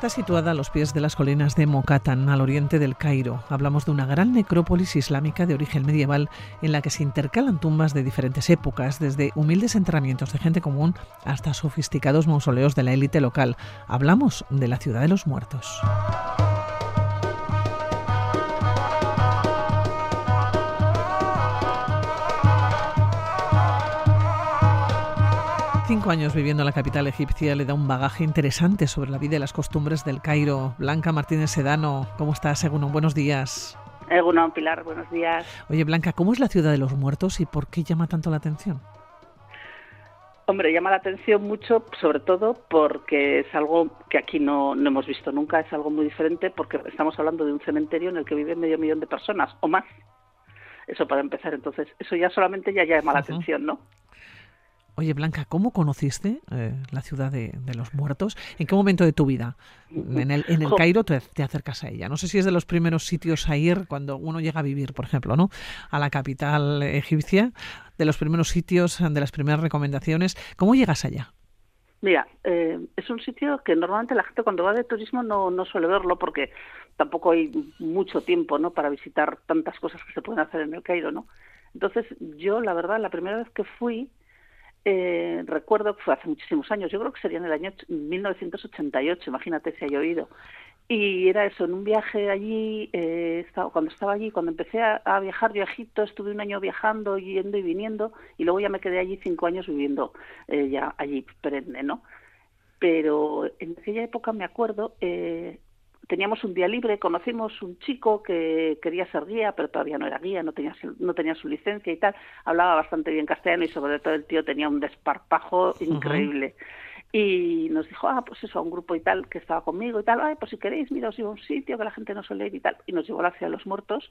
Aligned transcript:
Está 0.00 0.08
situada 0.08 0.52
a 0.52 0.54
los 0.54 0.70
pies 0.70 0.94
de 0.94 1.02
las 1.02 1.14
colinas 1.14 1.56
de 1.56 1.66
Mokatan, 1.66 2.30
al 2.30 2.40
oriente 2.40 2.78
del 2.78 2.96
Cairo. 2.96 3.44
Hablamos 3.50 3.84
de 3.84 3.90
una 3.90 4.06
gran 4.06 4.32
necrópolis 4.32 4.96
islámica 4.96 5.44
de 5.44 5.52
origen 5.52 5.84
medieval 5.84 6.30
en 6.62 6.72
la 6.72 6.80
que 6.80 6.88
se 6.88 7.02
intercalan 7.02 7.60
tumbas 7.60 7.92
de 7.92 8.02
diferentes 8.02 8.48
épocas, 8.48 8.98
desde 8.98 9.30
humildes 9.34 9.74
enterramientos 9.74 10.32
de 10.32 10.38
gente 10.38 10.62
común 10.62 10.94
hasta 11.26 11.52
sofisticados 11.52 12.26
mausoleos 12.26 12.74
de 12.74 12.84
la 12.84 12.94
élite 12.94 13.20
local. 13.20 13.58
Hablamos 13.88 14.46
de 14.48 14.68
la 14.68 14.78
ciudad 14.78 15.02
de 15.02 15.08
los 15.08 15.26
muertos. 15.26 15.82
Cinco 25.90 26.10
años 26.10 26.36
viviendo 26.36 26.62
en 26.62 26.66
la 26.66 26.72
capital 26.72 27.08
egipcia 27.08 27.56
le 27.56 27.64
da 27.64 27.74
un 27.74 27.88
bagaje 27.88 28.22
interesante 28.22 28.86
sobre 28.86 29.10
la 29.10 29.18
vida 29.18 29.34
y 29.34 29.38
las 29.40 29.52
costumbres 29.52 30.04
del 30.04 30.22
Cairo. 30.22 30.76
Blanca 30.78 31.10
Martínez 31.10 31.50
Sedano, 31.50 32.06
¿cómo 32.16 32.32
estás, 32.32 32.62
Egunon? 32.62 32.92
Buenos 32.92 33.12
días. 33.12 33.76
Egunon, 34.08 34.52
Pilar, 34.52 34.84
buenos 34.84 35.10
días. 35.10 35.44
Oye, 35.68 35.82
Blanca, 35.82 36.12
¿cómo 36.12 36.32
es 36.32 36.38
la 36.38 36.46
ciudad 36.46 36.70
de 36.70 36.78
los 36.78 36.92
muertos 36.92 37.40
y 37.40 37.46
por 37.46 37.66
qué 37.66 37.82
llama 37.82 38.06
tanto 38.06 38.30
la 38.30 38.36
atención? 38.36 38.80
Hombre, 40.46 40.72
llama 40.72 40.90
la 40.90 40.98
atención 40.98 41.42
mucho, 41.42 41.84
sobre 42.00 42.20
todo 42.20 42.54
porque 42.70 43.40
es 43.40 43.52
algo 43.52 43.88
que 44.08 44.18
aquí 44.18 44.38
no, 44.38 44.76
no, 44.76 44.90
hemos 44.90 45.08
visto 45.08 45.32
nunca, 45.32 45.58
es 45.58 45.72
algo 45.72 45.90
muy 45.90 46.04
diferente 46.04 46.50
porque 46.50 46.80
estamos 46.86 47.18
hablando 47.18 47.44
de 47.44 47.52
un 47.52 47.60
cementerio 47.62 48.10
en 48.10 48.16
el 48.16 48.24
que 48.24 48.36
viven 48.36 48.60
medio 48.60 48.78
millón 48.78 49.00
de 49.00 49.08
personas 49.08 49.56
o 49.58 49.66
más. 49.66 49.86
Eso 50.86 51.08
para 51.08 51.20
empezar, 51.20 51.52
entonces, 51.52 51.88
eso 51.98 52.14
ya 52.14 52.30
solamente 52.30 52.72
ya 52.72 52.84
llama 52.84 53.12
la 53.12 53.18
atención, 53.18 53.66
¿no? 53.66 53.80
Oye, 54.96 55.14
Blanca, 55.14 55.44
¿cómo 55.48 55.72
conociste 55.72 56.40
eh, 56.50 56.74
la 56.90 57.00
ciudad 57.00 57.32
de, 57.32 57.52
los 57.76 57.94
muertos? 57.94 58.36
¿En 58.58 58.66
qué 58.66 58.74
momento 58.74 59.04
de 59.04 59.12
tu 59.12 59.26
vida? 59.26 59.56
En 59.90 60.30
el, 60.30 60.44
en 60.48 60.62
el 60.62 60.74
Cairo 60.76 61.04
te, 61.04 61.16
acercas 61.42 61.84
a 61.84 61.88
ella. 61.88 62.08
No 62.08 62.16
sé 62.16 62.28
si 62.28 62.38
es 62.38 62.44
de 62.44 62.52
los 62.52 62.66
primeros 62.66 63.06
sitios 63.06 63.48
a 63.48 63.56
ir 63.56 63.86
cuando 63.88 64.16
uno 64.16 64.40
llega 64.40 64.60
a 64.60 64.62
vivir, 64.62 64.92
por 64.92 65.04
ejemplo, 65.04 65.36
¿no? 65.36 65.48
A 65.90 65.98
la 65.98 66.10
capital 66.10 66.82
egipcia, 66.82 67.52
de 67.98 68.04
los 68.04 68.18
primeros 68.18 68.48
sitios, 68.48 68.98
de 68.98 69.20
las 69.20 69.32
primeras 69.32 69.60
recomendaciones. 69.60 70.36
¿Cómo 70.56 70.74
llegas 70.74 71.04
allá? 71.04 71.32
Mira, 72.02 72.26
eh, 72.44 72.78
es 72.96 73.10
un 73.10 73.20
sitio 73.20 73.60
que 73.64 73.76
normalmente 73.76 74.14
la 74.14 74.24
gente 74.24 74.42
cuando 74.42 74.64
va 74.64 74.72
de 74.72 74.84
turismo 74.84 75.22
no, 75.22 75.50
no 75.50 75.64
suele 75.66 75.86
verlo 75.86 76.18
porque 76.18 76.50
tampoco 76.96 77.32
hay 77.32 77.50
mucho 77.78 78.22
tiempo, 78.22 78.58
¿no? 78.58 78.70
Para 78.70 78.88
visitar 78.88 79.38
tantas 79.46 79.78
cosas 79.80 80.02
que 80.04 80.12
se 80.12 80.22
pueden 80.22 80.40
hacer 80.40 80.62
en 80.62 80.74
el 80.74 80.82
Cairo, 80.82 81.12
¿no? 81.12 81.26
Entonces, 81.74 82.06
yo, 82.36 82.60
la 82.60 82.74
verdad, 82.74 83.00
la 83.00 83.10
primera 83.10 83.36
vez 83.36 83.50
que 83.50 83.64
fui, 83.64 84.10
eh, 84.84 85.42
recuerdo 85.46 85.96
que 85.96 86.02
fue 86.02 86.14
hace 86.14 86.28
muchísimos 86.28 86.70
años, 86.70 86.90
yo 86.90 86.98
creo 87.00 87.12
que 87.12 87.20
sería 87.20 87.38
en 87.38 87.44
el 87.44 87.52
año 87.52 87.72
1988, 87.88 89.30
imagínate 89.30 89.72
si 89.72 89.84
ha 89.84 89.88
llovido. 89.88 90.28
Y 90.88 91.28
era 91.28 91.46
eso, 91.46 91.66
en 91.66 91.72
un 91.72 91.84
viaje 91.84 92.30
allí, 92.30 92.90
eh, 92.92 93.44
estaba, 93.46 93.70
cuando 93.70 93.92
estaba 93.92 94.12
allí, 94.12 94.32
cuando 94.32 94.50
empecé 94.50 94.82
a, 94.82 95.20
viajar 95.20 95.52
yo 95.52 95.62
a 95.62 95.70
Egipto, 95.70 96.02
estuve 96.02 96.32
un 96.32 96.40
año 96.40 96.58
viajando, 96.58 97.16
yendo 97.16 97.56
y 97.58 97.62
viniendo, 97.62 98.12
y 98.38 98.44
luego 98.44 98.58
ya 98.58 98.68
me 98.68 98.80
quedé 98.80 98.98
allí 98.98 99.16
cinco 99.22 99.46
años 99.46 99.68
viviendo 99.68 100.12
eh, 100.48 100.68
ya 100.68 100.92
allí 100.98 101.24
perenne, 101.40 101.84
¿no? 101.84 102.02
Pero 102.80 103.44
en 103.60 103.76
aquella 103.78 104.02
época 104.02 104.32
me 104.32 104.42
acuerdo, 104.42 104.96
eh, 105.00 105.60
teníamos 106.10 106.42
un 106.42 106.54
día 106.54 106.66
libre, 106.66 106.98
conocimos 106.98 107.62
un 107.62 107.78
chico 107.78 108.20
que 108.20 108.80
quería 108.82 109.06
ser 109.12 109.26
guía, 109.26 109.52
pero 109.52 109.68
todavía 109.68 109.96
no 109.96 110.08
era 110.08 110.18
guía, 110.18 110.42
no 110.42 110.52
tenía, 110.52 110.74
no 110.98 111.14
tenía 111.14 111.36
su 111.36 111.46
licencia 111.46 111.92
y 111.92 111.98
tal, 111.98 112.16
hablaba 112.44 112.74
bastante 112.74 113.12
bien 113.12 113.26
castellano 113.26 113.62
y 113.62 113.68
sobre 113.68 114.00
todo 114.00 114.14
el 114.14 114.24
tío 114.24 114.44
tenía 114.44 114.68
un 114.68 114.80
desparpajo 114.80 115.72
increíble. 115.78 116.56
Y 117.12 117.68
nos 117.70 117.88
dijo, 117.88 118.08
ah, 118.08 118.24
pues 118.26 118.42
eso, 118.42 118.58
a 118.58 118.62
un 118.62 118.72
grupo 118.72 118.96
y 118.96 119.00
tal 119.00 119.28
que 119.28 119.38
estaba 119.38 119.62
conmigo 119.62 120.00
y 120.00 120.02
tal, 120.02 120.20
ay, 120.20 120.34
pues 120.34 120.50
si 120.50 120.58
queréis, 120.58 120.90
mira, 120.90 121.10
os 121.10 121.16
llevo 121.16 121.28
a 121.28 121.32
un 121.32 121.38
sitio 121.38 121.78
que 121.78 121.84
la 121.84 121.92
gente 121.92 122.12
no 122.12 122.24
suele 122.24 122.48
ir 122.48 122.56
y 122.56 122.60
tal. 122.60 122.76
Y 122.86 122.92
nos 122.92 123.06
llevó 123.06 123.20
a 123.20 123.24
la 123.24 123.30
ciudad 123.30 123.46
de 123.46 123.56
los 123.56 123.66
muertos, 123.66 124.10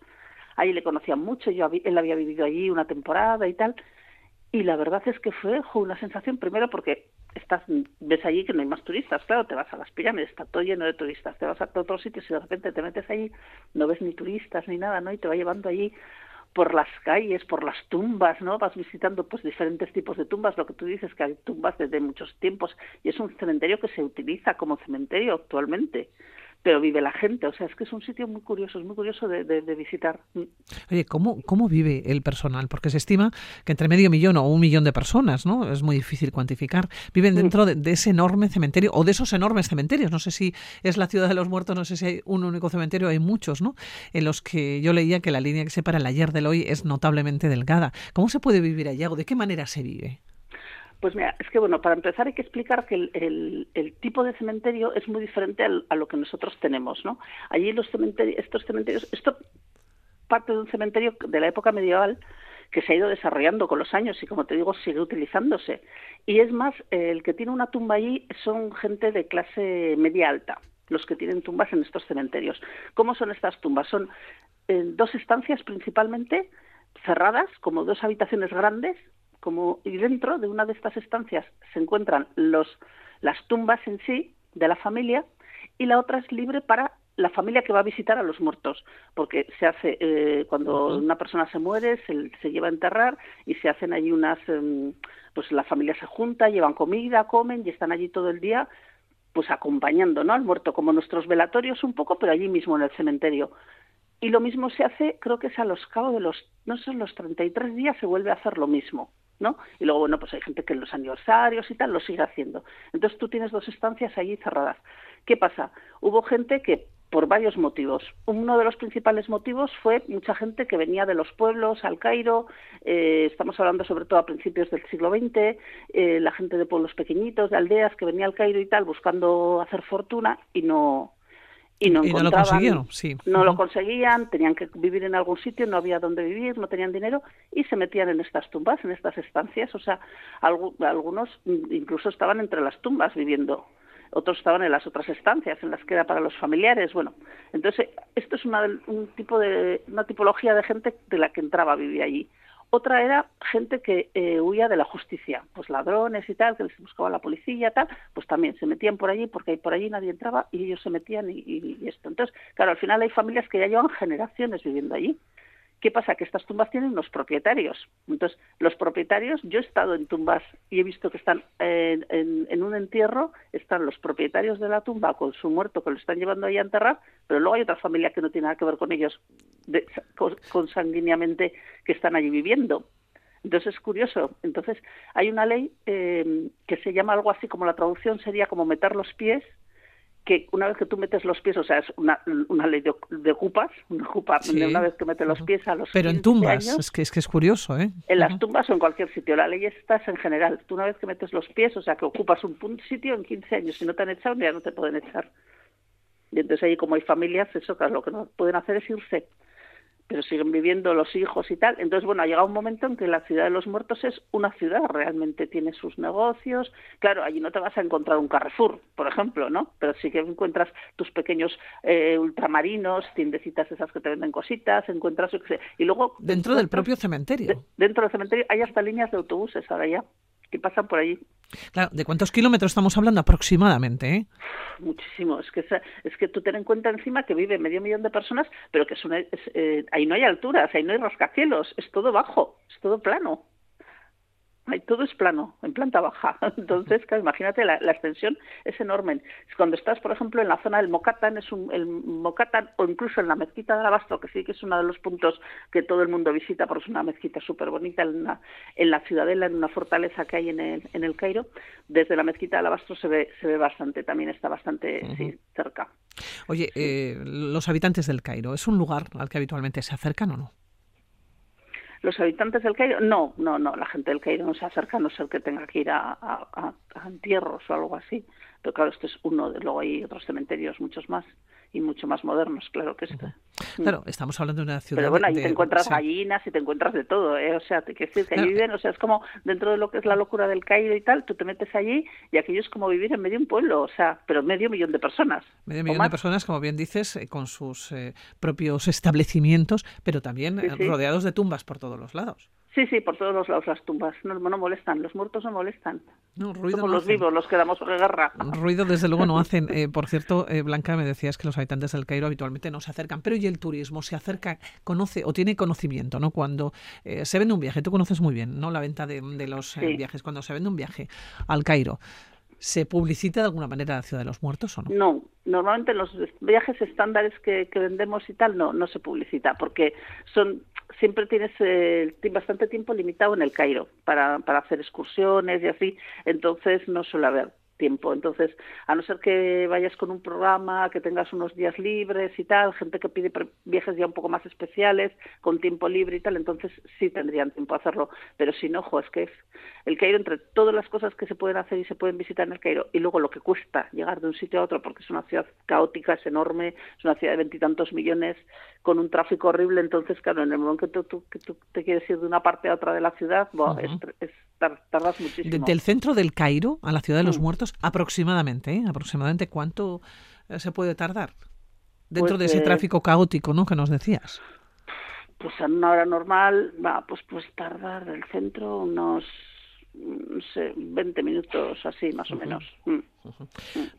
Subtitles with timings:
[0.56, 3.76] ahí le conocían mucho, yo él había vivido allí una temporada y tal.
[4.54, 7.64] Y la verdad es que fue una sensación, primero porque estás
[8.00, 10.64] ves allí que no hay más turistas, claro, te vas a las pirámides, está todo
[10.64, 13.32] lleno de turistas, te vas a otros sitios y de repente te metes allí,
[13.74, 15.12] no ves ni turistas ni nada, ¿no?
[15.12, 15.94] Y te va llevando allí
[16.54, 18.58] por las calles, por las tumbas, ¿no?
[18.58, 22.00] Vas visitando pues diferentes tipos de tumbas, lo que tú dices que hay tumbas desde
[22.00, 22.76] muchos tiempos.
[23.04, 26.10] Y es un cementerio que se utiliza como cementerio actualmente
[26.62, 27.48] pero vive la gente.
[27.48, 30.20] O sea, es que es un sitio muy curioso, es muy curioso de, visitar.
[30.34, 30.44] Mm.
[30.92, 32.68] Oye, ¿cómo, ¿cómo vive el personal?
[32.68, 33.32] Porque se estima
[33.64, 35.72] que entre medio millón o un millón de personas, ¿no?
[35.72, 36.90] Es muy difícil cuantificar.
[37.14, 40.12] Viven dentro de, ese enorme cementerio o de esos enormes cementerios.
[40.12, 40.54] No sé si
[40.84, 43.62] es la ciudad de los muertos, no sé si hay un único cementerio, hay muchos,
[43.62, 43.76] ¿no?
[44.14, 46.86] En los que yo leía que la línea que separa el ayer del hoy es
[46.86, 47.94] notablemente delgada.
[48.14, 50.22] ¿Cómo se puede vivir allá o de qué manera se vive?
[51.00, 54.94] Pues mira, es que bueno, para empezar hay que explicar que el, tipo de cementerio
[54.94, 57.20] es muy diferente a lo que nosotros tenemos, ¿no?
[57.50, 59.38] Allí los cementerios, estos cementerios, esto
[60.28, 62.20] parte de un cementerio de la época medieval
[62.72, 65.82] que se ha ido desarrollando con los años y como te digo sigue utilizándose.
[66.26, 70.60] Y es más, el que tiene una tumba allí son gente de clase media alta,
[70.90, 72.62] los que tienen tumbas en estos cementerios.
[72.94, 73.88] ¿Cómo son estas tumbas?
[73.88, 74.10] Son
[74.68, 76.50] eh, dos estancias principalmente
[77.06, 78.98] cerradas, como dos habitaciones grandes,
[79.40, 82.68] como y dentro de una de estas estancias se encuentran los
[83.22, 85.26] las tumbas en sí de la familia
[85.78, 88.86] y la otra es libre para la familia que va a visitar a los muertos,
[89.14, 93.56] porque se hace eh, cuando una persona se muere, se, se, lleva a enterrar y
[93.56, 94.94] se hacen allí unas, em,
[95.34, 98.70] pues la familia se junta, llevan comida, comen y están allí todo el día,
[99.34, 100.32] pues acompañando, ¿no?
[100.32, 103.52] Al muerto, como nuestros velatorios un poco, pero allí mismo en el cementerio.
[104.22, 106.94] Y lo mismo se hace, creo que es a los cabos de los, no sé,
[106.94, 109.12] los 33 días se vuelve a hacer lo mismo.
[109.40, 109.58] ¿No?
[109.80, 112.64] Y luego, bueno, pues hay gente que en los aniversarios y tal lo sigue haciendo.
[112.94, 114.78] Entonces tú tienes dos estancias allí cerradas.
[115.26, 115.72] ¿Qué pasa?
[116.02, 118.04] Hubo gente que por varios motivos.
[118.26, 122.48] Uno de los principales motivos fue mucha gente que venía de los pueblos al Cairo,
[122.86, 125.58] eh, estamos hablando sobre todo a principios del siglo XX,
[125.94, 129.62] eh, la gente de pueblos pequeñitos, de aldeas que venía al Cairo y tal, buscando
[129.62, 131.14] hacer fortuna y no,
[131.80, 133.16] y no, lo consiguieron, sí.
[133.26, 136.92] No lo conseguían, tenían que vivir en algún sitio, no había dónde vivir, no tenían
[136.92, 137.24] dinero
[137.54, 139.74] y se metían en estas tumbas, en estas estancias.
[139.74, 140.00] O sea,
[140.42, 143.66] algunos incluso estaban entre las tumbas viviendo,
[144.12, 146.92] otros estaban en las otras estancias, en las que era para los familiares.
[146.92, 147.14] Bueno,
[147.54, 151.74] entonces esto es una, un tipo de, una tipología de gente de la que entraba
[151.74, 152.28] a vivir allí.
[152.72, 156.78] Otra era gente que eh, huía de la justicia, pues ladrones y tal, que les
[156.78, 160.12] buscaba la policía y tal, pues también se metían por allí porque por allí nadie
[160.12, 162.10] entraba y ellos se metían y, esto.
[162.10, 165.18] Entonces, claro, al final hay familias que ya llevan generaciones viviendo allí
[165.82, 166.16] ¿Qué pasa?
[166.16, 167.88] Que estas tumbas tienen unos propietarios.
[168.08, 172.64] Entonces, los propietarios, yo he estado en tumbas y he visto que están en, en,
[172.64, 176.48] un entierro, están los propietarios de la tumba con su muerto que lo están llevando
[176.48, 178.92] ahí a enterrar, pero luego hay otra familia que no tiene nada que ver con
[178.92, 179.22] ellos
[180.52, 181.54] consanguíneamente
[181.86, 182.86] que están allí viviendo.
[183.44, 184.32] Entonces es curioso.
[184.44, 184.78] Entonces
[185.14, 188.96] hay una ley eh, que se llama algo así como la traducción sería como meter
[188.96, 189.44] los pies
[190.30, 192.94] que una vez que tú metes los pies, o sea, es una, una ley de,
[193.10, 196.68] de ocupas, una ocupa, una vez que metes los pies a los Pero en tumbas,
[196.78, 197.90] es, que, es que es curioso, ¿eh?
[198.08, 200.60] En las tumbas o en cualquier sitio, la ley está en general.
[200.68, 203.56] Tú una vez que metes los pies, o sea, que ocupas un sitio en 15
[203.56, 205.32] años, si no te han echado, ya no te pueden echar.
[206.32, 209.26] Y entonces ahí como hay familias, eso, claro, lo que no pueden hacer es irse
[210.10, 211.76] pero siguen viviendo los hijos y tal.
[211.78, 214.52] Entonces, bueno, ha llegado un momento en que la ciudad de los muertos es una
[214.54, 216.74] ciudad, realmente tiene sus negocios.
[216.98, 219.72] Claro, allí no te vas a encontrar un Carrefour, por ejemplo, ¿no?
[219.78, 225.30] Pero sí que encuentras tus pequeños eh, ultramarinos, tiendecitas esas que te venden cositas, encuentras...
[225.78, 226.16] Y luego...
[226.18, 227.64] Dentro del propio cementerio.
[227.78, 230.04] dentro del cementerio hay hasta líneas de autobuses ahora ya
[230.50, 231.20] que pasan por allí.
[231.72, 234.16] Claro, ¿de cuántos kilómetros estamos hablando aproximadamente?
[234.16, 234.26] Eh?
[234.80, 235.40] Muchísimo.
[235.40, 235.66] Es que,
[236.04, 238.94] es que tú ten en cuenta encima que vive medio millón de personas, pero que
[238.94, 239.02] es
[239.54, 243.46] eh, ahí no hay alturas, ahí no hay rascacielos, es todo bajo, es todo plano
[244.86, 246.38] todo es plano, en planta baja.
[246.58, 249.22] Entonces, imagínate, la, extensión es enorme.
[249.58, 253.22] Cuando estás, por ejemplo, en la zona del Mocatán, es un, el Mocatán, o incluso
[253.22, 255.40] en la mezquita de Alabastro, que sí que es uno de los puntos
[255.72, 258.28] que todo el mundo visita, porque es una mezquita súper bonita en,
[258.76, 261.48] en la ciudadela, en una fortaleza que hay en el, en el Cairo,
[261.88, 265.02] desde la mezquita de Alabastro se ve, se ve bastante, también está bastante
[265.56, 265.90] cerca.
[266.48, 270.38] Oye, eh, los habitantes del Cairo, ¿es un lugar al que habitualmente se acercan o
[270.38, 270.59] no?
[272.02, 275.00] Los habitantes del Cairo, no, no, no, la gente del Cairo no se acerca, a
[275.00, 276.74] no ser que tenga que ir a,
[277.06, 278.26] entierros o algo así.
[278.62, 281.26] Pero claro, este es uno, de, luego hay otros cementerios, muchos más,
[281.72, 283.34] y mucho más modernos, claro que este.
[283.76, 285.02] Claro, estamos hablando de una ciudad.
[285.02, 287.56] Pero bueno, ahí te encuentras gallinas y te encuentras de todo, ¿eh?
[287.56, 289.92] O sea, te quiero decir que allí viven, o sea, es como dentro de lo
[289.92, 292.70] que es la locura del Cairo y tal, tú te metes allí y aquello es
[292.70, 295.44] como vivir en medio de un pueblo, o sea, pero medio millón de personas.
[295.66, 300.60] Medio millón de personas, como bien dices, eh, con sus eh, propios establecimientos, pero también
[300.60, 302.50] eh, rodeados de tumbas por todos los lados.
[302.76, 304.14] Sí, sí, por todos los lados las tumbas.
[304.24, 306.02] No, no molestan, los muertos no molestan.
[306.36, 308.32] No, ruido Somos los vivos los que damos guerra.
[308.38, 309.68] Ruido desde luego no hacen.
[309.70, 312.92] Eh, por cierto, eh, Blanca, me decías que los habitantes del Cairo habitualmente no se
[312.92, 314.02] acercan, pero ¿y el turismo?
[314.04, 316.20] ¿Se acerca, conoce o tiene conocimiento?
[316.20, 316.72] no Cuando
[317.04, 320.22] eh, se vende un viaje, tú conoces muy bien no la venta de, los viajes,
[320.22, 321.08] cuando se vende un viaje
[321.48, 322.00] al Cairo,
[322.60, 324.90] ¿Se publicita de alguna manera la ciudad de los muertos o no?
[324.92, 329.94] No, normalmente los viajes estándares que, que vendemos y tal no, no se publicita porque
[330.34, 330.62] son
[330.98, 335.98] siempre tienes eh, bastante tiempo limitado en el Cairo para, para hacer excursiones y así,
[336.26, 338.14] entonces no suele haber tiempo.
[338.14, 338.56] Entonces,
[338.86, 342.74] a no ser que vayas con un programa, que tengas unos días libres y tal,
[342.74, 343.32] gente que pide
[343.66, 345.12] viajes ya un poco más especiales,
[345.42, 348.10] con tiempo libre y tal, entonces sí tendrían tiempo a hacerlo.
[348.38, 349.32] Pero si no, ojo, es que es
[349.86, 352.54] el Cairo, entre todas las cosas que se pueden hacer y se pueden visitar en
[352.54, 355.10] el Cairo, y luego lo que cuesta llegar de un sitio a otro, porque es
[355.10, 358.38] una ciudad caótica, es enorme, es una ciudad de veintitantos millones,
[358.82, 362.08] con un tráfico horrible, entonces, claro, en el momento que tú, que tú te quieres
[362.10, 363.50] ir de una parte a otra de la ciudad,
[364.20, 364.32] es,
[364.90, 365.66] tardas muchísimo.
[365.66, 367.42] del centro del Cairo a la ciudad de los mm.
[367.42, 368.84] muertos, aproximadamente, ¿eh?
[368.88, 370.02] aproximadamente cuánto
[370.50, 371.34] eh, se puede tardar
[372.10, 373.66] dentro de ese pues, eh, tráfico caótico, ¿no?
[373.66, 374.42] Que nos decías.
[375.38, 379.24] Pues en una hora normal va, pues pues tardar del centro unos
[379.94, 382.64] no sé, 20 minutos así más o menos.
[382.86, 383.00] Mm.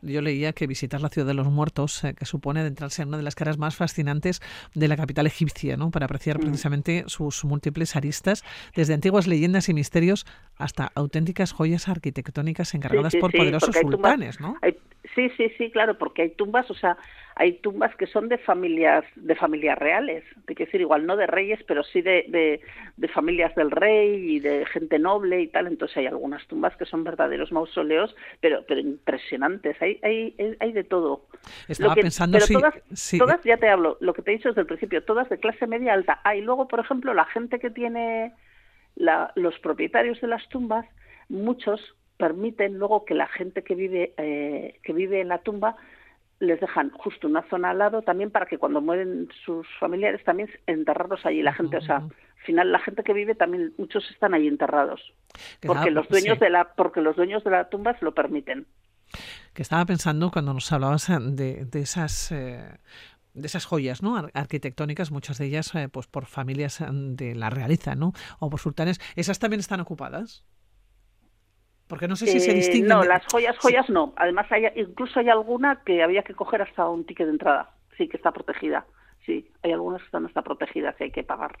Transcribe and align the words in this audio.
Yo 0.01 0.21
leía 0.21 0.53
que 0.53 0.67
visitar 0.67 1.01
la 1.01 1.09
ciudad 1.09 1.27
de 1.27 1.33
los 1.33 1.47
muertos, 1.47 2.01
que 2.17 2.25
supone 2.25 2.61
adentrarse 2.61 3.01
en 3.01 3.09
una 3.09 3.17
de 3.17 3.23
las 3.23 3.35
caras 3.35 3.57
más 3.57 3.75
fascinantes 3.75 4.41
de 4.73 4.87
la 4.87 4.97
capital 4.97 5.27
egipcia, 5.27 5.77
¿no? 5.77 5.91
para 5.91 6.05
apreciar 6.05 6.37
mm. 6.37 6.41
precisamente 6.41 7.03
sus 7.07 7.43
múltiples 7.45 7.95
aristas, 7.95 8.43
desde 8.75 8.93
antiguas 8.93 9.27
leyendas 9.27 9.69
y 9.69 9.73
misterios 9.73 10.25
hasta 10.57 10.91
auténticas 10.95 11.51
joyas 11.51 11.87
arquitectónicas 11.87 12.73
encargadas 12.73 13.15
por 13.15 13.31
poderosos 13.31 13.75
sultanes, 13.75 14.39
¿no? 14.39 14.57
sí, 15.15 15.29
sí, 15.37 15.49
sí, 15.57 15.71
claro, 15.71 15.97
porque 15.97 16.21
hay 16.23 16.29
tumbas, 16.31 16.69
o 16.69 16.73
sea, 16.73 16.97
hay 17.35 17.53
tumbas 17.53 17.95
que 17.95 18.07
son 18.07 18.29
de 18.29 18.37
familias 18.37 19.03
de 19.15 19.35
familias 19.35 19.77
reales, 19.77 20.23
quiero 20.45 20.65
decir, 20.65 20.81
igual 20.81 21.05
no 21.05 21.15
de 21.15 21.27
reyes, 21.27 21.59
pero 21.67 21.83
sí 21.83 22.01
de, 22.01 22.25
de, 22.97 23.07
familias 23.07 23.53
del 23.55 23.71
rey 23.71 24.35
y 24.35 24.39
de 24.39 24.65
gente 24.67 24.99
noble 24.99 25.41
y 25.41 25.47
tal, 25.47 25.67
entonces 25.67 25.97
hay 25.97 26.07
algunas 26.07 26.45
tumbas 26.47 26.75
que 26.77 26.85
son 26.85 27.03
verdaderos 27.03 27.51
mausoleos, 27.51 28.15
pero 28.39 28.63
pero 28.67 28.79
impresionantes, 28.79 29.20
hay 29.79 29.99
hay, 30.03 30.35
hay 30.59 30.71
de 30.71 30.83
todo. 30.83 31.25
Estaba 31.67 31.95
pensando 31.95 32.37
pero 32.37 32.59
todas, 32.59 32.75
todas, 33.17 33.43
ya 33.43 33.57
te 33.57 33.69
hablo, 33.69 33.97
lo 33.99 34.13
que 34.13 34.21
te 34.21 34.31
he 34.31 34.37
dicho 34.37 34.49
desde 34.49 34.61
el 34.61 34.67
principio, 34.67 35.03
todas 35.03 35.29
de 35.29 35.39
clase 35.39 35.67
media 35.67 35.93
alta. 35.93 36.21
Hay 36.23 36.41
luego, 36.41 36.67
por 36.67 36.79
ejemplo, 36.79 37.13
la 37.13 37.25
gente 37.25 37.59
que 37.59 37.69
tiene 37.69 38.33
los 38.95 39.57
propietarios 39.59 40.19
de 40.21 40.27
las 40.27 40.47
tumbas, 40.49 40.85
muchos 41.29 41.95
permiten 42.17 42.77
luego 42.77 43.05
que 43.05 43.15
la 43.15 43.27
gente 43.27 43.63
que 43.63 43.73
vive, 43.73 44.13
eh, 44.17 44.79
que 44.83 44.93
vive 44.93 45.21
en 45.21 45.29
la 45.29 45.39
tumba 45.39 45.75
les 46.39 46.59
dejan 46.59 46.89
justo 46.91 47.27
una 47.27 47.43
zona 47.49 47.69
al 47.69 47.77
lado 47.77 48.01
también 48.01 48.31
para 48.31 48.47
que 48.47 48.57
cuando 48.57 48.81
mueren 48.81 49.29
sus 49.45 49.67
familiares 49.79 50.23
también 50.23 50.49
enterrarlos 50.67 51.25
allí 51.25 51.41
la 51.41 51.53
gente. 51.53 51.77
O 51.77 51.81
sea 51.81 52.03
al 52.41 52.45
final 52.45 52.71
la 52.71 52.79
gente 52.79 53.03
que 53.03 53.13
vive 53.13 53.35
también 53.35 53.73
muchos 53.77 54.09
están 54.09 54.33
ahí 54.33 54.47
enterrados. 54.47 55.13
Porque 55.61 55.91
los 55.91 56.07
dueños 56.09 56.39
de 56.39 56.49
la 56.49 56.73
porque 56.73 56.99
los 56.99 57.15
dueños 57.15 57.43
de 57.43 57.51
la 57.51 57.69
tumba 57.69 57.97
se 57.97 58.03
lo 58.03 58.13
permiten 58.13 58.65
que 59.53 59.61
estaba 59.61 59.85
pensando 59.85 60.31
cuando 60.31 60.53
nos 60.53 60.71
hablabas 60.71 61.07
de, 61.07 61.65
de 61.65 61.79
esas 61.79 62.31
eh, 62.31 62.77
de 63.33 63.47
esas 63.47 63.65
joyas 63.65 64.03
¿no? 64.03 64.15
arquitectónicas, 64.33 65.11
muchas 65.11 65.37
de 65.37 65.45
ellas 65.45 65.73
eh, 65.75 65.89
pues 65.89 66.07
por 66.07 66.25
familias 66.25 66.83
de 66.89 67.35
la 67.35 67.49
realeza 67.49 67.95
¿no? 67.95 68.13
o 68.39 68.49
por 68.49 68.59
sultanes, 68.59 68.99
¿esas 69.15 69.39
también 69.39 69.59
están 69.59 69.79
ocupadas? 69.79 70.45
Porque 71.87 72.07
no 72.07 72.15
sé 72.15 72.27
si 72.27 72.39
se 72.39 72.51
eh, 72.51 72.55
distinguen. 72.55 72.87
no, 72.87 73.03
las 73.03 73.25
joyas, 73.25 73.57
joyas 73.57 73.89
no. 73.89 74.13
Además, 74.15 74.49
hay, 74.49 74.65
incluso 74.77 75.19
hay 75.19 75.27
alguna 75.27 75.81
que 75.85 76.01
había 76.01 76.23
que 76.23 76.33
coger 76.33 76.61
hasta 76.61 76.87
un 76.87 77.05
ticket 77.05 77.25
de 77.25 77.33
entrada. 77.33 77.75
Sí, 77.97 78.07
que 78.07 78.15
está 78.15 78.31
protegida. 78.31 78.85
Sí, 79.25 79.47
hay 79.63 79.71
algunas 79.71 80.01
que 80.01 80.05
están 80.05 80.25
hasta 80.25 80.41
protegidas 80.41 80.95
y 80.99 81.05
hay 81.05 81.11
que 81.11 81.23
pagar. 81.23 81.57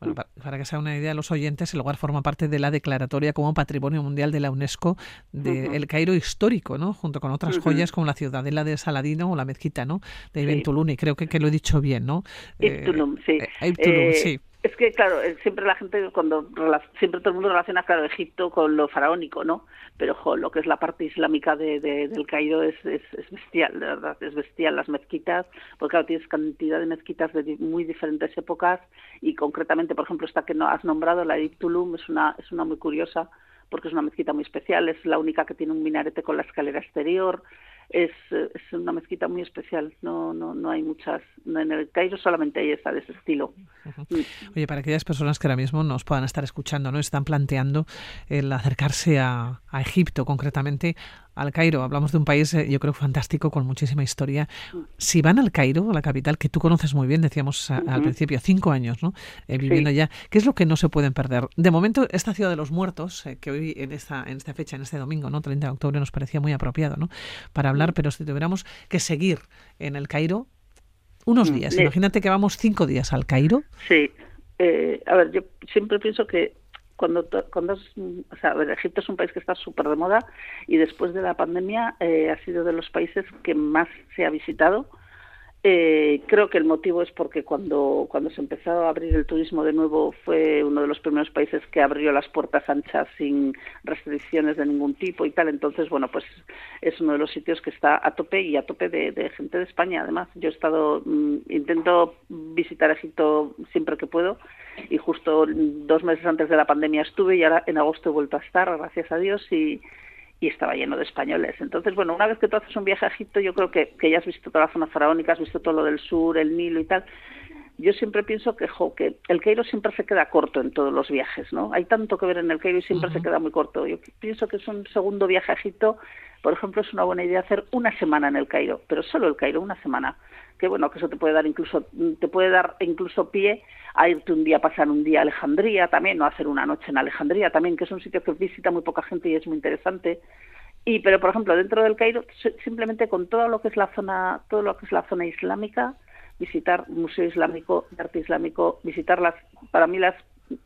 Bueno, 0.00 0.14
para, 0.14 0.58
que 0.58 0.64
sea 0.64 0.78
una 0.78 0.96
idea, 0.96 1.14
los 1.14 1.30
oyentes, 1.30 1.72
el 1.74 1.78
lugar 1.78 1.96
forma 1.96 2.22
parte 2.22 2.48
de 2.48 2.58
la 2.58 2.70
declaratoria 2.70 3.32
como 3.32 3.54
Patrimonio 3.54 4.02
Mundial 4.02 4.32
de 4.32 4.40
la 4.40 4.50
UNESCO 4.50 4.96
del 5.32 5.74
El 5.74 5.86
Cairo 5.86 6.14
histórico, 6.14 6.78
¿no? 6.78 6.92
Junto 6.92 7.20
con 7.20 7.30
otras 7.30 7.58
joyas 7.58 7.92
como 7.92 8.06
la 8.06 8.14
ciudadela 8.14 8.64
de 8.64 8.76
Saladino 8.76 9.30
o 9.30 9.36
la 9.36 9.44
mezquita, 9.44 9.84
¿no? 9.84 10.00
De 10.32 10.42
Ibn 10.42 10.62
Tulun, 10.62 10.90
y 10.90 10.96
creo 10.96 11.16
que, 11.16 11.26
que, 11.26 11.38
lo 11.38 11.48
he 11.48 11.50
dicho 11.50 11.80
bien, 11.80 12.06
¿no? 12.06 12.22
Ibn 12.58 12.84
Tulun, 12.84 13.20
sí. 13.26 13.38
Eh, 13.60 13.74
eh, 13.78 14.12
sí. 14.14 14.40
Es 14.82 14.88
que, 14.88 14.96
claro, 14.96 15.22
eh, 15.22 15.36
siempre 15.42 15.64
la 15.64 15.76
gente, 15.76 16.10
cuando 16.10 16.48
siempre 16.98 17.20
todo 17.20 17.28
el 17.28 17.34
mundo 17.34 17.50
relaciona, 17.50 17.84
claro, 17.84 18.04
Egipto 18.04 18.50
con 18.50 18.76
lo 18.76 18.88
faraónico, 18.88 19.44
¿no? 19.44 19.64
Pero, 19.96 20.14
ojo, 20.14 20.36
lo 20.36 20.50
que 20.50 20.58
es 20.58 20.66
la 20.66 20.78
parte 20.78 21.04
islámica 21.04 21.54
de, 21.54 21.78
del 21.78 22.26
Cairo 22.26 22.64
es, 22.64 22.74
es, 22.84 23.02
bestial, 23.30 23.78
de 23.78 23.86
verdad, 23.86 24.16
es 24.20 24.34
bestial. 24.34 24.74
Las 24.74 24.88
mezquitas, 24.88 25.46
porque, 25.78 25.92
claro, 25.92 26.06
tienes 26.06 26.26
cantidad 26.26 26.80
de 26.80 26.86
mezquitas 26.86 27.32
de 27.32 27.56
muy 27.60 27.84
diferentes 27.84 28.36
épocas 28.36 28.80
y, 29.20 29.36
concretamente, 29.36 29.94
por 29.94 30.04
ejemplo, 30.04 30.26
esta 30.26 30.44
que 30.44 30.54
no 30.54 30.66
has 30.66 30.82
nombrado, 30.82 31.24
la 31.24 31.36
de 31.36 31.48
Tulum, 31.50 31.94
es 31.94 32.08
una, 32.08 32.34
es 32.36 32.50
una 32.50 32.64
muy 32.64 32.76
curiosa 32.76 33.30
porque 33.68 33.88
es 33.88 33.94
una 33.94 34.02
mezquita 34.02 34.34
muy 34.34 34.42
especial, 34.42 34.88
es 34.88 35.02
la 35.06 35.18
única 35.18 35.46
que 35.46 35.54
tiene 35.54 35.72
un 35.72 35.82
minarete 35.82 36.22
con 36.22 36.36
la 36.36 36.42
escalera 36.42 36.80
exterior, 36.80 37.42
es, 37.92 38.10
es 38.30 38.72
una 38.72 38.92
mezquita 38.92 39.28
muy 39.28 39.42
especial, 39.42 39.94
no, 40.02 40.32
no, 40.32 40.54
no 40.54 40.70
hay 40.70 40.82
muchas, 40.82 41.22
en 41.46 41.72
el 41.72 41.90
Cairo 41.90 42.16
solamente 42.16 42.60
hay 42.60 42.72
esta 42.72 42.92
de 42.92 43.00
ese 43.00 43.12
estilo. 43.12 43.54
Mm. 43.84 44.20
Oye, 44.56 44.66
para 44.66 44.80
aquellas 44.80 45.04
personas 45.04 45.38
que 45.38 45.46
ahora 45.46 45.56
mismo 45.56 45.82
nos 45.84 46.04
puedan 46.04 46.24
estar 46.24 46.44
escuchando, 46.44 46.92
¿no? 46.92 46.98
Están 46.98 47.24
planteando 47.24 47.86
el 48.28 48.52
acercarse 48.52 49.18
a, 49.18 49.60
a 49.68 49.80
Egipto 49.80 50.24
concretamente, 50.24 50.96
al 51.34 51.52
Cairo. 51.52 51.82
Hablamos 51.82 52.12
de 52.12 52.18
un 52.18 52.24
país, 52.24 52.52
eh, 52.54 52.68
yo 52.68 52.78
creo, 52.80 52.92
fantástico, 52.92 53.50
con 53.50 53.66
muchísima 53.66 54.02
historia. 54.02 54.48
Si 54.98 55.22
van 55.22 55.38
al 55.38 55.50
Cairo, 55.50 55.90
a 55.90 55.94
la 55.94 56.02
capital, 56.02 56.38
que 56.38 56.48
tú 56.48 56.60
conoces 56.60 56.94
muy 56.94 57.06
bien, 57.06 57.20
decíamos 57.22 57.70
al 57.70 58.02
principio, 58.02 58.38
cinco 58.40 58.70
años, 58.70 59.02
¿no? 59.02 59.14
Eh, 59.48 59.58
viviendo 59.58 59.90
allá, 59.90 60.10
¿qué 60.30 60.38
es 60.38 60.46
lo 60.46 60.54
que 60.54 60.66
no 60.66 60.76
se 60.76 60.88
pueden 60.88 61.12
perder? 61.12 61.48
De 61.56 61.70
momento, 61.70 62.06
esta 62.10 62.34
ciudad 62.34 62.50
de 62.50 62.56
los 62.56 62.70
muertos, 62.70 63.26
eh, 63.26 63.38
que 63.40 63.50
hoy 63.50 63.74
en 63.76 63.92
esta, 63.92 64.24
en 64.26 64.36
esta 64.36 64.54
fecha, 64.54 64.76
en 64.76 64.82
este 64.82 64.98
domingo, 64.98 65.30
¿no? 65.30 65.40
30 65.40 65.66
de 65.66 65.72
octubre, 65.72 65.98
nos 65.98 66.10
parecía 66.10 66.40
muy 66.40 66.52
apropiado, 66.52 66.96
¿no? 66.96 67.08
Para 67.52 67.70
hablar, 67.70 67.94
pero 67.94 68.10
si 68.10 68.24
tuviéramos 68.24 68.66
que 68.88 69.00
seguir 69.00 69.40
en 69.78 69.96
el 69.96 70.08
Cairo 70.08 70.46
unos 71.24 71.50
mm, 71.50 71.54
días, 71.54 71.78
imagínate 71.78 72.20
que 72.20 72.28
vamos 72.28 72.56
cinco 72.56 72.86
días 72.86 73.12
al 73.12 73.26
Cairo. 73.26 73.62
Sí. 73.88 74.10
a 75.06 75.16
ver, 75.16 75.32
yo 75.32 75.42
siempre 75.72 75.98
pienso 75.98 76.26
que 76.26 76.61
cuando, 77.02 77.28
cuando 77.52 77.72
o 77.72 78.36
sea, 78.40 78.54
Egipto 78.74 79.00
es 79.00 79.08
un 79.08 79.16
país 79.16 79.32
que 79.32 79.40
está 79.40 79.56
súper 79.56 79.88
de 79.88 79.96
moda 79.96 80.20
y 80.68 80.76
después 80.76 81.12
de 81.12 81.20
la 81.20 81.34
pandemia 81.34 81.96
eh, 81.98 82.30
ha 82.30 82.38
sido 82.44 82.62
de 82.62 82.72
los 82.72 82.88
países 82.90 83.24
que 83.42 83.56
más 83.56 83.88
se 84.14 84.24
ha 84.24 84.30
visitado 84.30 84.86
eh, 85.64 86.22
creo 86.26 86.50
que 86.50 86.58
el 86.58 86.64
motivo 86.64 87.02
es 87.02 87.12
porque 87.12 87.44
cuando, 87.44 88.06
cuando 88.08 88.30
se 88.30 88.40
empezó 88.40 88.72
a 88.72 88.88
abrir 88.88 89.14
el 89.14 89.26
turismo 89.26 89.62
de 89.62 89.72
nuevo 89.72 90.10
fue 90.24 90.64
uno 90.64 90.80
de 90.80 90.88
los 90.88 90.98
primeros 90.98 91.30
países 91.30 91.62
que 91.70 91.80
abrió 91.80 92.10
las 92.10 92.26
puertas 92.28 92.68
anchas 92.68 93.06
sin 93.16 93.52
restricciones 93.84 94.56
de 94.56 94.66
ningún 94.66 94.94
tipo 94.94 95.24
y 95.24 95.30
tal. 95.30 95.48
Entonces, 95.48 95.88
bueno, 95.88 96.08
pues 96.08 96.24
es 96.80 97.00
uno 97.00 97.12
de 97.12 97.18
los 97.18 97.30
sitios 97.30 97.60
que 97.60 97.70
está 97.70 98.00
a 98.04 98.16
tope 98.16 98.42
y 98.42 98.56
a 98.56 98.66
tope 98.66 98.88
de, 98.88 99.30
gente 99.36 99.58
de 99.58 99.64
España. 99.64 100.02
Además, 100.02 100.28
yo 100.34 100.48
he 100.48 100.52
estado, 100.52 101.00
mm, 101.04 101.36
intento 101.48 102.16
visitar 102.28 102.90
Egipto 102.90 103.54
siempre 103.70 103.96
que 103.96 104.08
puedo 104.08 104.38
y 104.90 104.98
justo 104.98 105.46
dos 105.46 106.02
meses 106.02 106.26
antes 106.26 106.48
de 106.48 106.56
la 106.56 106.66
pandemia 106.66 107.02
estuve 107.02 107.36
y 107.36 107.44
ahora 107.44 107.62
en 107.66 107.78
agosto 107.78 108.08
he 108.08 108.12
vuelto 108.12 108.36
a 108.36 108.40
estar, 108.40 108.76
gracias 108.78 109.12
a 109.12 109.18
Dios, 109.18 109.46
y 109.52 109.80
y 110.42 110.48
estaba 110.48 110.74
lleno 110.74 110.96
de 110.96 111.04
españoles. 111.04 111.54
Entonces, 111.60 111.94
bueno, 111.94 112.14
una 112.14 112.26
vez 112.26 112.38
que 112.38 112.48
tú 112.48 112.56
haces 112.56 112.74
un 112.74 112.84
viaje 112.84 113.06
a 113.06 113.08
Egipto, 113.08 113.38
yo 113.38 113.54
creo 113.54 113.70
que, 113.70 113.94
que 113.98 114.10
ya 114.10 114.18
has 114.18 114.26
visto 114.26 114.50
toda 114.50 114.66
la 114.66 114.72
zona 114.72 114.88
faraónica, 114.88 115.32
has 115.32 115.38
visto 115.38 115.60
todo 115.60 115.74
lo 115.74 115.84
del 115.84 116.00
sur, 116.00 116.36
el 116.36 116.56
Nilo 116.56 116.80
y 116.80 116.84
tal. 116.84 117.04
Yo 117.82 117.92
siempre 117.92 118.22
pienso 118.22 118.56
que, 118.56 118.68
jo, 118.68 118.94
que 118.94 119.16
el 119.28 119.40
Cairo 119.40 119.64
siempre 119.64 119.92
se 119.96 120.06
queda 120.06 120.30
corto 120.30 120.60
en 120.60 120.70
todos 120.72 120.92
los 120.92 121.10
viajes, 121.10 121.52
¿no? 121.52 121.72
Hay 121.72 121.84
tanto 121.84 122.16
que 122.16 122.26
ver 122.26 122.38
en 122.38 122.50
el 122.50 122.60
Cairo 122.60 122.78
y 122.78 122.82
siempre 122.82 123.10
se 123.10 123.20
queda 123.20 123.40
muy 123.40 123.50
corto. 123.50 123.86
Yo 123.86 123.98
pienso 124.20 124.46
que 124.46 124.56
es 124.56 124.68
un 124.68 124.86
segundo 124.86 125.26
viaje 125.26 125.50
a 125.50 125.56
Egipto, 125.56 125.98
por 126.42 126.52
ejemplo, 126.52 126.82
es 126.82 126.92
una 126.92 127.04
buena 127.04 127.24
idea 127.24 127.40
hacer 127.40 127.64
una 127.70 127.96
semana 127.98 128.28
en 128.28 128.36
el 128.36 128.48
Cairo, 128.48 128.82
pero 128.88 129.02
solo 129.04 129.28
el 129.28 129.36
Cairo, 129.36 129.60
una 129.60 129.80
semana. 129.82 130.16
Que 130.58 130.66
bueno, 130.66 130.90
que 130.90 130.98
eso 130.98 131.08
te 131.08 131.16
puede 131.16 131.34
dar 131.34 131.46
incluso, 131.46 131.86
te 132.20 132.28
puede 132.28 132.50
dar 132.50 132.76
incluso 132.80 133.30
pie 133.30 133.62
a 133.94 134.08
irte 134.08 134.32
un 134.32 134.44
día 134.44 134.56
a 134.56 134.60
pasar 134.60 134.88
un 134.88 135.04
día 135.04 135.20
a 135.20 135.22
Alejandría 135.22 135.88
también, 135.88 136.20
o 136.20 136.24
hacer 136.24 136.48
una 136.48 136.66
noche 136.66 136.86
en 136.88 136.98
Alejandría 136.98 137.50
también, 137.50 137.76
que 137.76 137.84
es 137.84 137.90
un 137.92 138.00
sitio 138.00 138.22
que 138.22 138.32
visita 138.32 138.70
muy 138.70 138.82
poca 138.82 139.02
gente 139.02 139.28
y 139.28 139.36
es 139.36 139.46
muy 139.46 139.56
interesante. 139.56 140.20
Y 140.84 140.98
pero 140.98 141.20
por 141.20 141.30
ejemplo, 141.30 141.56
dentro 141.56 141.82
del 141.82 141.96
Cairo 141.96 142.24
simplemente 142.64 143.08
con 143.08 143.28
todo 143.28 143.46
lo 143.48 143.60
que 143.60 143.68
es 143.68 143.76
la 143.76 143.88
zona 143.94 144.42
todo 144.50 144.62
lo 144.62 144.76
que 144.76 144.86
es 144.86 144.92
la 144.92 145.02
zona 145.08 145.26
islámica, 145.26 145.94
visitar 146.42 146.88
museo 146.88 147.26
islámico, 147.26 147.86
arte 147.96 148.18
islámico, 148.18 148.80
visitar 148.82 149.20
las 149.20 149.34
para 149.70 149.86
mí 149.86 149.98
las 150.00 150.16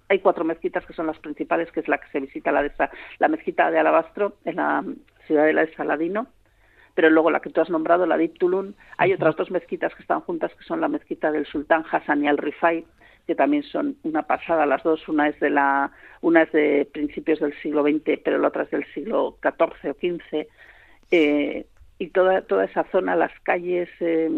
hay 0.09 0.21
cuatro 0.21 0.43
mezquitas 0.43 0.87
que 0.87 0.95
son 0.95 1.07
las 1.07 1.19
principales, 1.19 1.71
que 1.71 1.81
es 1.81 1.89
la 1.89 1.99
que 1.99 2.09
se 2.09 2.21
visita 2.21 2.51
la 2.51 2.63
de 2.63 2.73
la 3.19 3.29
mezquita 3.29 3.71
de 3.71 3.79
Alabastro 3.79 4.37
en 4.47 4.57
la 4.57 4.83
ciudadela 5.27 5.67
de 5.67 5.75
Saladino, 5.75 6.29
pero 6.95 7.11
luego 7.11 7.31
la 7.31 7.41
que 7.41 7.51
tú 7.51 7.61
has 7.61 7.69
nombrado, 7.69 8.07
la 8.07 8.17
de 8.17 8.29
Tulun, 8.29 8.75
hay 8.97 9.13
otras 9.13 9.37
dos 9.37 9.51
mezquitas 9.51 9.95
que 9.95 10.03
están 10.03 10.23
juntas, 10.23 10.51
que 10.55 10.65
son 10.65 10.81
la 10.81 10.89
mezquita 10.89 11.31
del 11.31 11.45
sultán 11.45 11.85
Hassan 11.91 12.25
y 12.25 12.29
al-Rifai, 12.29 12.87
que 13.27 13.35
también 13.35 13.65
son 13.65 13.97
una 14.03 14.23
pasada 14.23 14.65
las 14.65 14.83
dos, 14.83 15.07
una 15.09 15.29
es 15.29 15.39
de 15.41 15.51
la 15.51 15.91
una 16.23 16.43
es 16.43 16.53
de 16.53 16.89
principios 16.91 17.41
del 17.41 17.53
siglo 17.61 17.83
XX, 17.83 18.19
pero 18.25 18.39
la 18.39 18.49
otra 18.49 18.63
es 18.63 18.71
del 18.71 18.87
siglo 18.95 19.37
XIV 19.43 19.91
o 19.91 19.95
XV, 19.95 20.47
eh, 21.11 21.67
y 21.99 22.09
toda 22.09 22.43
toda 22.43 22.65
esa 22.65 22.85
zona, 22.85 23.15
las 23.15 23.33
calles 23.43 23.91
eh, 24.01 24.31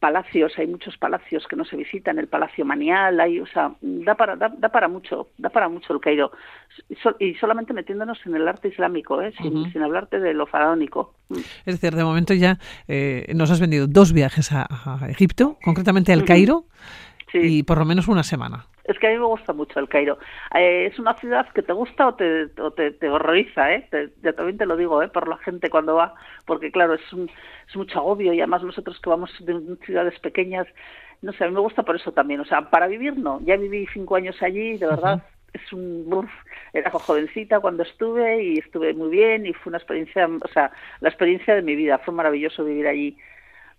palacios, 0.00 0.52
hay 0.58 0.66
muchos 0.66 0.96
palacios 0.96 1.46
que 1.46 1.56
no 1.56 1.64
se 1.64 1.76
visitan, 1.76 2.18
el 2.18 2.26
Palacio 2.26 2.64
Manial, 2.64 3.20
hay, 3.20 3.38
o 3.38 3.46
sea, 3.46 3.72
da 3.80 4.14
para, 4.14 4.34
da, 4.34 4.68
para 4.70 4.88
mucho, 4.88 5.28
da 5.36 5.50
para 5.50 5.68
mucho 5.68 5.92
el 5.92 6.00
Cairo. 6.00 6.32
y 7.18 7.34
solamente 7.34 7.74
metiéndonos 7.74 8.18
en 8.24 8.34
el 8.34 8.48
arte 8.48 8.68
islámico, 8.68 9.20
¿eh? 9.20 9.32
sin, 9.40 9.82
hablarte 9.82 10.18
de 10.18 10.32
lo 10.32 10.46
faraónico. 10.46 11.14
Mm. 11.28 11.36
Es 11.66 11.80
decir, 11.80 11.94
de 11.94 12.02
momento 12.02 12.32
ya 12.34 12.58
eh, 12.88 13.30
nos 13.34 13.50
has 13.50 13.60
vendido 13.60 13.86
dos 13.86 14.12
viajes 14.12 14.50
a, 14.52 14.66
Egipto, 15.08 15.58
concretamente 15.62 16.12
al 16.12 16.24
Cairo, 16.24 16.64
y 17.32 17.62
por 17.62 17.78
lo 17.78 17.84
menos 17.84 18.08
una 18.08 18.22
semana. 18.22 18.66
Es 18.84 18.98
que 18.98 19.06
a 19.06 19.10
mí 19.10 19.18
me 19.18 19.26
gusta 19.26 19.52
mucho 19.52 19.78
el 19.78 19.88
Cairo. 19.88 20.18
Eh, 20.54 20.88
es 20.90 20.98
una 20.98 21.14
ciudad 21.14 21.48
que 21.52 21.62
te 21.62 21.72
gusta 21.72 22.08
o 22.08 22.14
te, 22.14 22.46
o 22.60 22.72
te, 22.72 23.08
horroriza, 23.08 23.72
¿eh? 23.72 23.88
ya 24.22 24.32
también 24.32 24.58
te 24.58 24.66
lo 24.66 24.76
digo, 24.76 25.02
¿eh? 25.02 25.08
Por 25.08 25.28
la 25.28 25.36
gente 25.38 25.70
cuando 25.70 25.94
va, 25.94 26.14
porque 26.44 26.72
claro, 26.72 26.94
es, 26.94 27.12
un, 27.12 27.30
es 27.68 27.76
mucho 27.76 27.98
agobio 28.00 28.32
y 28.32 28.40
además 28.40 28.62
nosotros 28.62 28.98
que 29.00 29.10
vamos 29.10 29.30
de 29.40 29.76
ciudades 29.86 30.18
pequeñas, 30.18 30.66
no 31.22 31.32
sé, 31.32 31.44
a 31.44 31.48
mí 31.48 31.54
me 31.54 31.60
gusta 31.60 31.84
por 31.84 31.96
eso 31.96 32.12
también. 32.12 32.40
O 32.40 32.44
sea, 32.44 32.70
para 32.70 32.88
vivir 32.88 33.16
no. 33.16 33.40
Ya 33.44 33.56
viví 33.56 33.86
cinco 33.92 34.16
años 34.16 34.36
allí, 34.42 34.76
de 34.76 34.86
verdad. 34.86 35.22
Es 35.52 35.72
un 35.72 36.28
era 36.72 36.90
jovencita 36.90 37.60
cuando 37.60 37.82
estuve 37.82 38.42
y 38.42 38.58
estuve 38.58 38.94
muy 38.94 39.10
bien 39.10 39.46
y 39.46 39.52
fue 39.52 39.70
una 39.70 39.78
experiencia, 39.78 40.26
o 40.26 40.48
sea, 40.48 40.70
la 41.00 41.08
experiencia 41.08 41.54
de 41.54 41.62
mi 41.62 41.74
vida, 41.74 41.98
fue 41.98 42.14
maravilloso 42.14 42.64
vivir 42.64 42.86
allí 42.86 43.18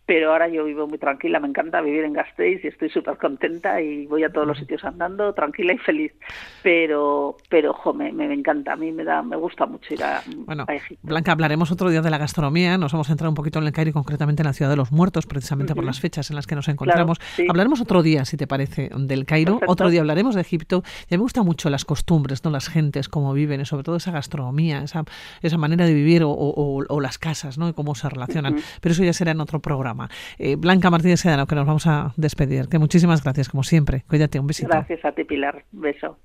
pero 0.05 0.31
ahora 0.31 0.48
yo 0.48 0.65
vivo 0.65 0.88
muy 0.88 0.98
tranquila, 0.98 1.39
me 1.39 1.48
encanta 1.48 1.81
vivir 1.81 2.03
en 2.03 2.13
Gasteiz 2.13 2.63
y 2.63 2.67
estoy 2.67 2.89
súper 2.89 3.17
contenta 3.17 3.81
y 3.81 4.08
voy 4.08 4.24
a 4.24 4.29
todos 4.29 4.48
los 4.48 4.58
sitios 4.58 4.84
andando 4.84 5.34
tranquila 5.34 5.74
y 5.74 5.77
feliz. 5.77 6.12
Pero, 6.63 7.38
pero 7.50 7.74
jo, 7.74 7.93
me, 7.93 8.12
me, 8.12 8.31
encanta, 8.34 8.74
a 8.74 8.75
mí 8.75 8.91
me 8.91 9.03
da, 9.03 9.22
me 9.22 9.38
gusta 9.38 9.65
mucho 9.65 9.93
ir 9.93 10.03
a, 10.03 10.22
bueno, 10.46 10.65
Blanca, 11.01 11.31
hablaremos 11.31 11.72
otro 11.72 11.89
día 11.89 12.01
de 12.01 12.10
la 12.10 12.17
gastronomía, 12.17 12.77
nos 12.77 12.91
vamos 12.91 13.10
a 13.10 13.13
entrar 13.13 13.29
un 13.29 13.36
poquito 13.36 13.60
en 13.60 13.65
el 13.65 13.72
Cairo 13.72 13.89
y 13.91 13.93
concretamente 13.93 14.41
en 14.41 14.48
la 14.48 14.53
ciudad 14.53 14.70
de 14.70 14.77
los 14.77 14.91
muertos, 14.91 15.25
precisamente 15.25 15.75
por 15.75 15.84
las 15.84 16.00
fechas 16.00 16.29
en 16.29 16.36
las 16.36 16.48
que 16.48 16.55
nos 16.55 16.67
encontramos. 16.67 17.20
Hablaremos 17.48 17.81
otro 17.81 18.03
día, 18.03 18.25
si 18.25 18.38
te 18.38 18.48
parece, 18.48 18.89
del 18.93 19.25
Cairo, 19.25 19.60
otro 19.67 19.89
día 19.89 20.01
hablaremos 20.01 20.36
de 20.36 20.41
Egipto. 20.41 20.84
Y 21.10 21.13
a 21.13 21.17
mí 21.17 21.20
me 21.20 21.24
gustan 21.24 21.46
mucho 21.46 21.70
las 21.70 21.86
costumbres, 21.86 22.43
¿no? 22.43 22.51
las 22.51 22.70
gentes, 22.70 23.10
cómo 23.10 23.34
viven, 23.34 23.62
y 23.62 23.65
sobre 23.65 23.84
todo 23.84 23.96
esa 23.96 24.12
gastronomía, 24.12 24.84
esa, 24.84 25.03
esa 25.41 25.58
manera 25.58 25.86
de 25.86 25.93
vivir 25.93 26.24
o, 26.24 26.31
o, 26.31 27.01
las 27.01 27.17
casas, 27.17 27.58
¿no? 27.58 27.70
y 27.70 27.74
cómo 27.74 27.96
se 27.96 28.10
relacionan. 28.10 28.58
Pero 28.81 28.93
eso 28.93 29.03
ya 29.03 29.13
será 29.13 29.31
en 29.31 29.41
otro 29.41 29.60
programa. 30.01 30.10
Eh, 30.38 30.55
Blanca 30.55 30.89
Martínez 30.89 31.20
Sedano, 31.20 31.46
que 31.48 31.55
nos 31.55 31.65
vamos 31.65 31.88
a 31.88 32.13
despedir. 32.17 32.67
Que 32.67 32.79
muchísimas 32.79 33.24
gracias, 33.24 33.50
como 33.50 33.63
siempre. 33.63 34.03
Cuídate, 34.08 34.39
un 34.39 34.48
besito. 34.48 34.70
Gracias 34.70 35.03
a 35.05 35.12
ti, 35.12 35.24
Pilar. 35.24 35.63
beso. 35.72 36.17